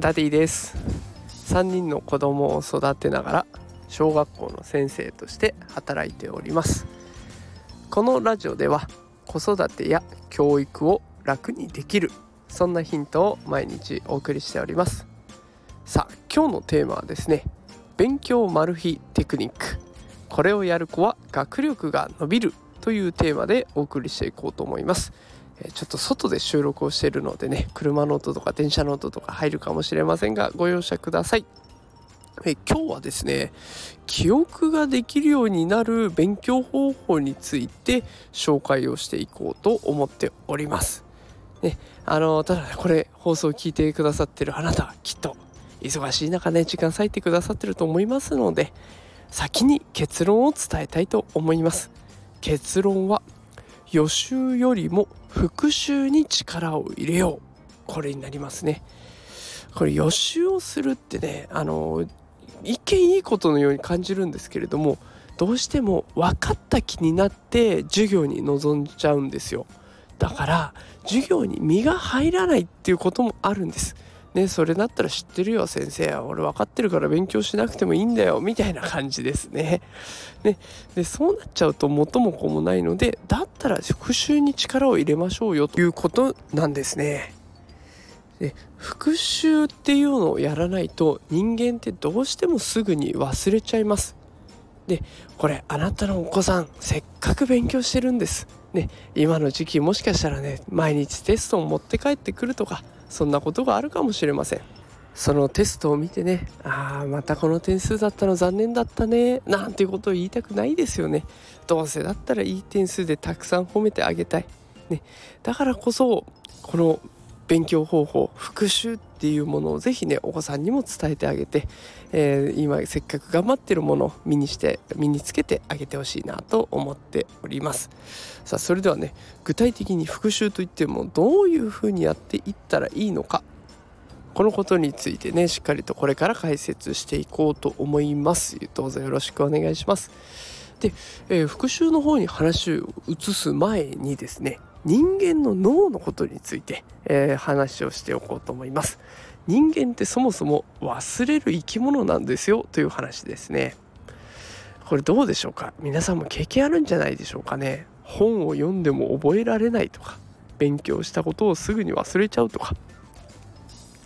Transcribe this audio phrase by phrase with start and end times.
[0.00, 0.78] ダディです。
[1.28, 3.46] 3人の子供を育てながら
[3.88, 6.86] 小学校の先生として働いております。
[7.90, 8.88] このラジオでは
[9.26, 12.10] 子育てや教育を楽にできる
[12.48, 15.06] そんなヒントを毎日お送りしております。
[15.84, 17.44] さあ今日のテーマはですね
[17.98, 19.78] 勉強マル秘テクニック。
[20.30, 25.12] これをやる子は学力が伸びるというテーマでお送りしていこうと思います。
[25.74, 31.44] ちょっと外で収録をしているのでね車の音とか電車の音とか入るかもしれませんがご容赦ください
[32.44, 33.52] え今日はですね
[34.06, 38.02] 記憶ができるようになる勉強方法について
[38.32, 41.04] 紹介をしていこうと思っております。
[41.62, 45.36] ね、あのただこれ放送を聞いてくださってるあなたはきっと
[45.82, 48.72] 忙しい中ね時間割いてくださってると思いますので
[49.30, 51.90] 先に結論を伝えたいと思います。
[52.40, 53.20] 結論は
[53.92, 57.42] 予習よりも復習に力を入れよう。
[57.86, 58.82] これになりますね。
[59.74, 62.04] これ予習をするってねあの
[62.64, 64.98] 一見いいことのように感じるんですけれども
[65.36, 69.66] どうしても分かった気になって授業に臨んじゃうんですよ。
[70.18, 73.96] だから授業に身が入らないっていうこともあるんです。
[74.34, 79.80] ねそれだったら知ってるよ先生俺分かってるから勉強しなくてもいいんだよみたいな感じですね
[80.44, 80.56] ね
[80.94, 87.34] でそうなっちゃうと元も子もないのでだったら復習に力を入れましょうよということなんですね
[88.40, 94.16] で復習っていうのをやらないと人間ってどうしてもすぐに忘れちゃいます。
[94.86, 95.02] で
[95.36, 98.48] これあなたのお子さんせっかく勉強してるんです。
[98.72, 104.60] ね今の時期もしかしたらね毎日テストを持って帰ってくるとかそんなことがあるかもしれません。
[105.14, 111.24] そのテストを見てねああまたこの点数だったの残念だったねなんていうことを言いたくないですよね。
[111.66, 114.46] どうせだったらいい点数でたくさん褒めてあげたい、
[114.88, 115.02] ね、
[115.42, 116.24] だからこそ
[116.62, 117.00] この
[117.50, 121.66] 勉強方法復習っていうものをぜひねお子さんにも伝えてあげて、
[122.12, 127.90] えー、今せっかく頑張ってるものを身にして身につけてあげてほしいなと思っております。
[128.44, 129.12] さあそれではね
[129.42, 133.42] 具体的に復習といってもどういうふうにやっていったらいいのか
[134.32, 138.60] このことについてねしっかりとこれから解説していこうと思います。
[138.74, 140.12] どうぞよろしくお願いします。
[140.78, 140.92] で、
[141.28, 148.98] えー、復習の方に話を移す前にですね人間の脳のことについて、えー、話をしておこうと思います。
[149.46, 153.74] 人間ってそもそも忘れる生き物なんですよという話ですね。
[154.86, 155.72] これどうでしょうか？
[155.80, 157.86] 皆さんも経験あるんじゃないでしょうかね？
[158.04, 160.18] 本を読んでも覚えられないとか
[160.58, 162.74] 勉強したことをすぐに忘れちゃうとか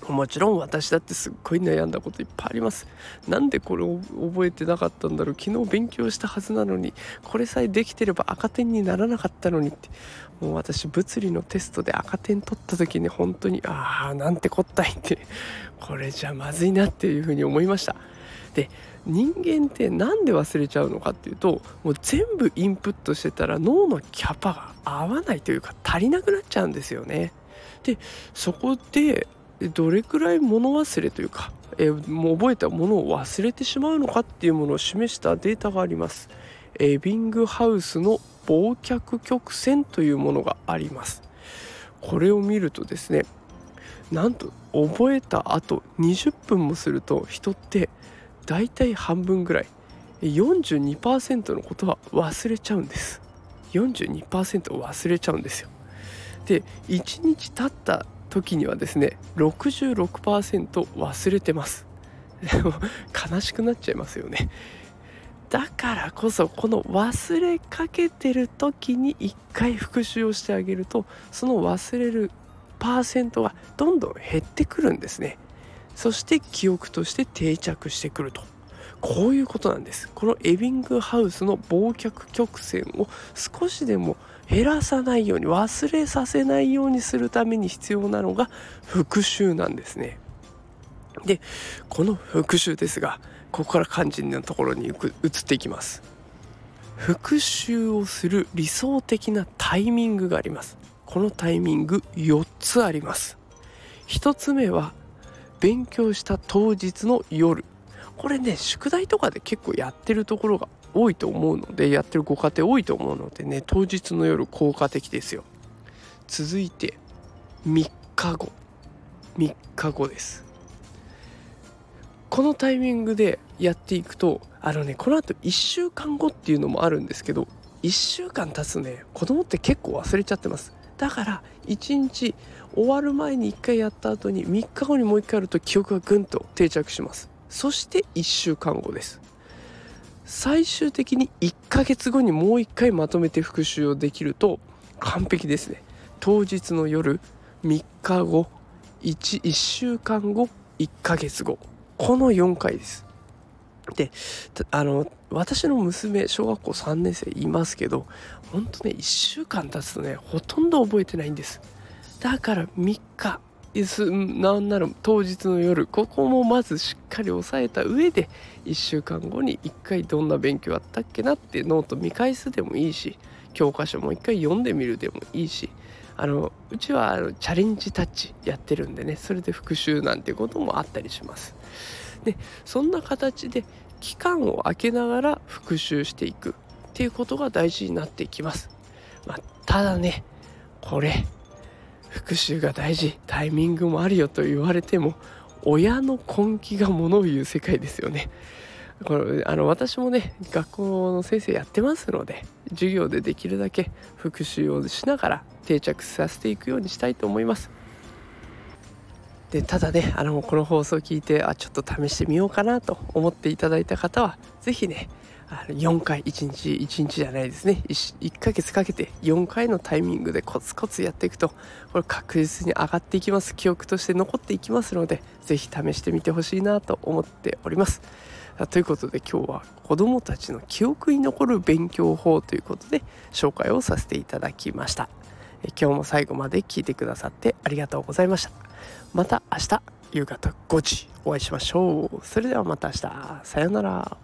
[0.08, 2.86] もちろん私だってすっごい悩んだこといっぱいあります。
[3.28, 5.36] なんでこれを覚えてなかったんだろう。
[5.38, 6.92] 昨日勉強したはずなのに
[7.22, 9.88] これさえできてれば赤点にならなかったのにって。
[10.40, 15.18] もう私物理のテストで赤点取った時に本当にああなんてこったいって。
[15.80, 17.94] これじゃまずいなっていうふうに思いました。
[18.54, 18.70] で
[19.06, 27.32] 人間って何で忘れちゃうのかっていうともう全部インプットしてたら脳のキャパが合わないというか足りなくなっちゃうんですよね。
[27.82, 27.98] で
[28.32, 29.26] そこで
[29.68, 36.28] どれくらい物忘れというか、えもう覚えたものを忘れてしまうのかっていうものを示したデータがあります。
[36.78, 41.22] エビングハウスの忘却曲線というものがあります。
[42.04, 43.24] これを見るとですね
[44.12, 47.88] なんと覚えた後20分もすると人って
[48.44, 49.66] 大体半分ぐらい
[50.20, 53.22] 42%のことは忘れちゃうんです
[53.72, 55.68] 42%忘れちゃうんですよ
[56.44, 58.04] で1日経った
[58.34, 61.86] 時にはですね66%忘れてます。
[62.42, 62.72] で も
[63.30, 64.50] 悲しくなっちゃいますよね。
[65.50, 72.32] だからこそこの忘れかけてる時に一回復習をしてあげるとその忘れる
[72.80, 75.38] パーセントがどんどん減ってくるんですね。
[75.94, 78.42] そして記憶として定着してくると。
[79.00, 80.10] こういうことなんです。
[80.12, 84.16] このエビングハウスの忘却曲線を少しでも
[84.48, 88.50] 減らさないように忘れさせないようにするために必要なのが
[88.86, 90.18] 復習なんですね。
[91.24, 91.40] で
[91.88, 93.20] この復習ですが
[93.50, 94.94] ここから肝心なところに移っ
[95.44, 96.02] ていきます。
[96.96, 100.76] 復習をする理想的なタイミングがあります。
[101.06, 103.38] このタイミング4つあります。
[104.08, 104.92] 1つ目は
[105.60, 107.64] 勉強した当日の夜
[108.16, 115.44] これね宿題とかで結構やってるところが多いと思うのでやってるご家庭多いと思うのでね当日の夜効果的ですよ。
[116.26, 116.98] 続いて
[117.66, 118.52] 3日後。
[119.36, 120.44] 3日後です。
[122.30, 127.46] このタイミングでやっていくとあのねこのあと1週間後っていうのもあるんですけど
[127.82, 130.74] 1週間経つね子供って結構忘れちゃってます。
[130.96, 132.34] だから1日
[132.74, 137.28] 終わる前に1回やった後に3日後にもう1回やると記憶がぐんと定着します。
[137.48, 139.20] そして1週間後です。
[140.24, 144.58] 最終的に1ヶ月後にもう1回まとめて復習をできると
[144.98, 145.82] 完璧ですね。
[146.20, 147.20] 当日の夜
[147.64, 148.46] 3日後
[149.02, 150.48] 1, 1週間後
[150.78, 151.58] 1ヶ月後。
[151.98, 153.04] この4回です。
[153.96, 154.10] で
[154.70, 158.06] あの私の娘小学校3年生いますけど
[158.50, 161.60] ほんとね1週間経つとねほとんど覚えてないんです。
[162.20, 163.40] だから3日
[163.74, 168.28] なんなら当日の夜ここもまずしっかり押さえた上で
[168.64, 173.18] 1週間後に1回どんな勉強あったっけなってノート見返すでもいいし
[173.52, 175.70] 教科書も1回読んでみるでもいいし
[176.16, 181.56] あのうちはあのチャレンジタッチやってるんでねそれで復習なんてこともあったりします。
[182.24, 183.64] でそんな形で
[184.00, 186.52] 期間を空けながら復習していくっ
[186.92, 188.70] ていうことが大事になっていきます、
[189.26, 190.24] まあ、ただね
[190.80, 191.26] これ
[192.14, 195.14] 復習が大事タイミングもあるよと言われても
[195.64, 198.30] 親の根気がものを言う世界ですよね。
[199.02, 207.70] これあの私もね学校の先生やってますので授業でできるだけ復習をしながら定着させていくようにしたいと思います。
[209.50, 215.08] でただねあのこの放送を聞いてあちょっと試してみようかなと思っていただいた方は是非ね
[215.48, 217.82] あの4回1日1日じゃないですね。
[217.88, 221.50] 1, 1ヶ月かけて4回のタイミングでコツコツやっていくと
[221.92, 223.54] これ確実に上がっていきます。
[223.54, 228.00] 記憶として残っていきますので是非試してみてほしいなと思っております。
[228.70, 233.02] ということで今日は子どもたちの記憶に残る勉強法ということで
[233.32, 235.08] 紹介をさせていただきました。
[235.80, 238.50] 今日も最後まで聞いてくださってありがとうございました。
[239.12, 239.82] また明日
[240.12, 242.20] 夕方5時お会いしましょう。
[242.24, 243.40] それではまた明日。
[243.42, 244.23] さようなら。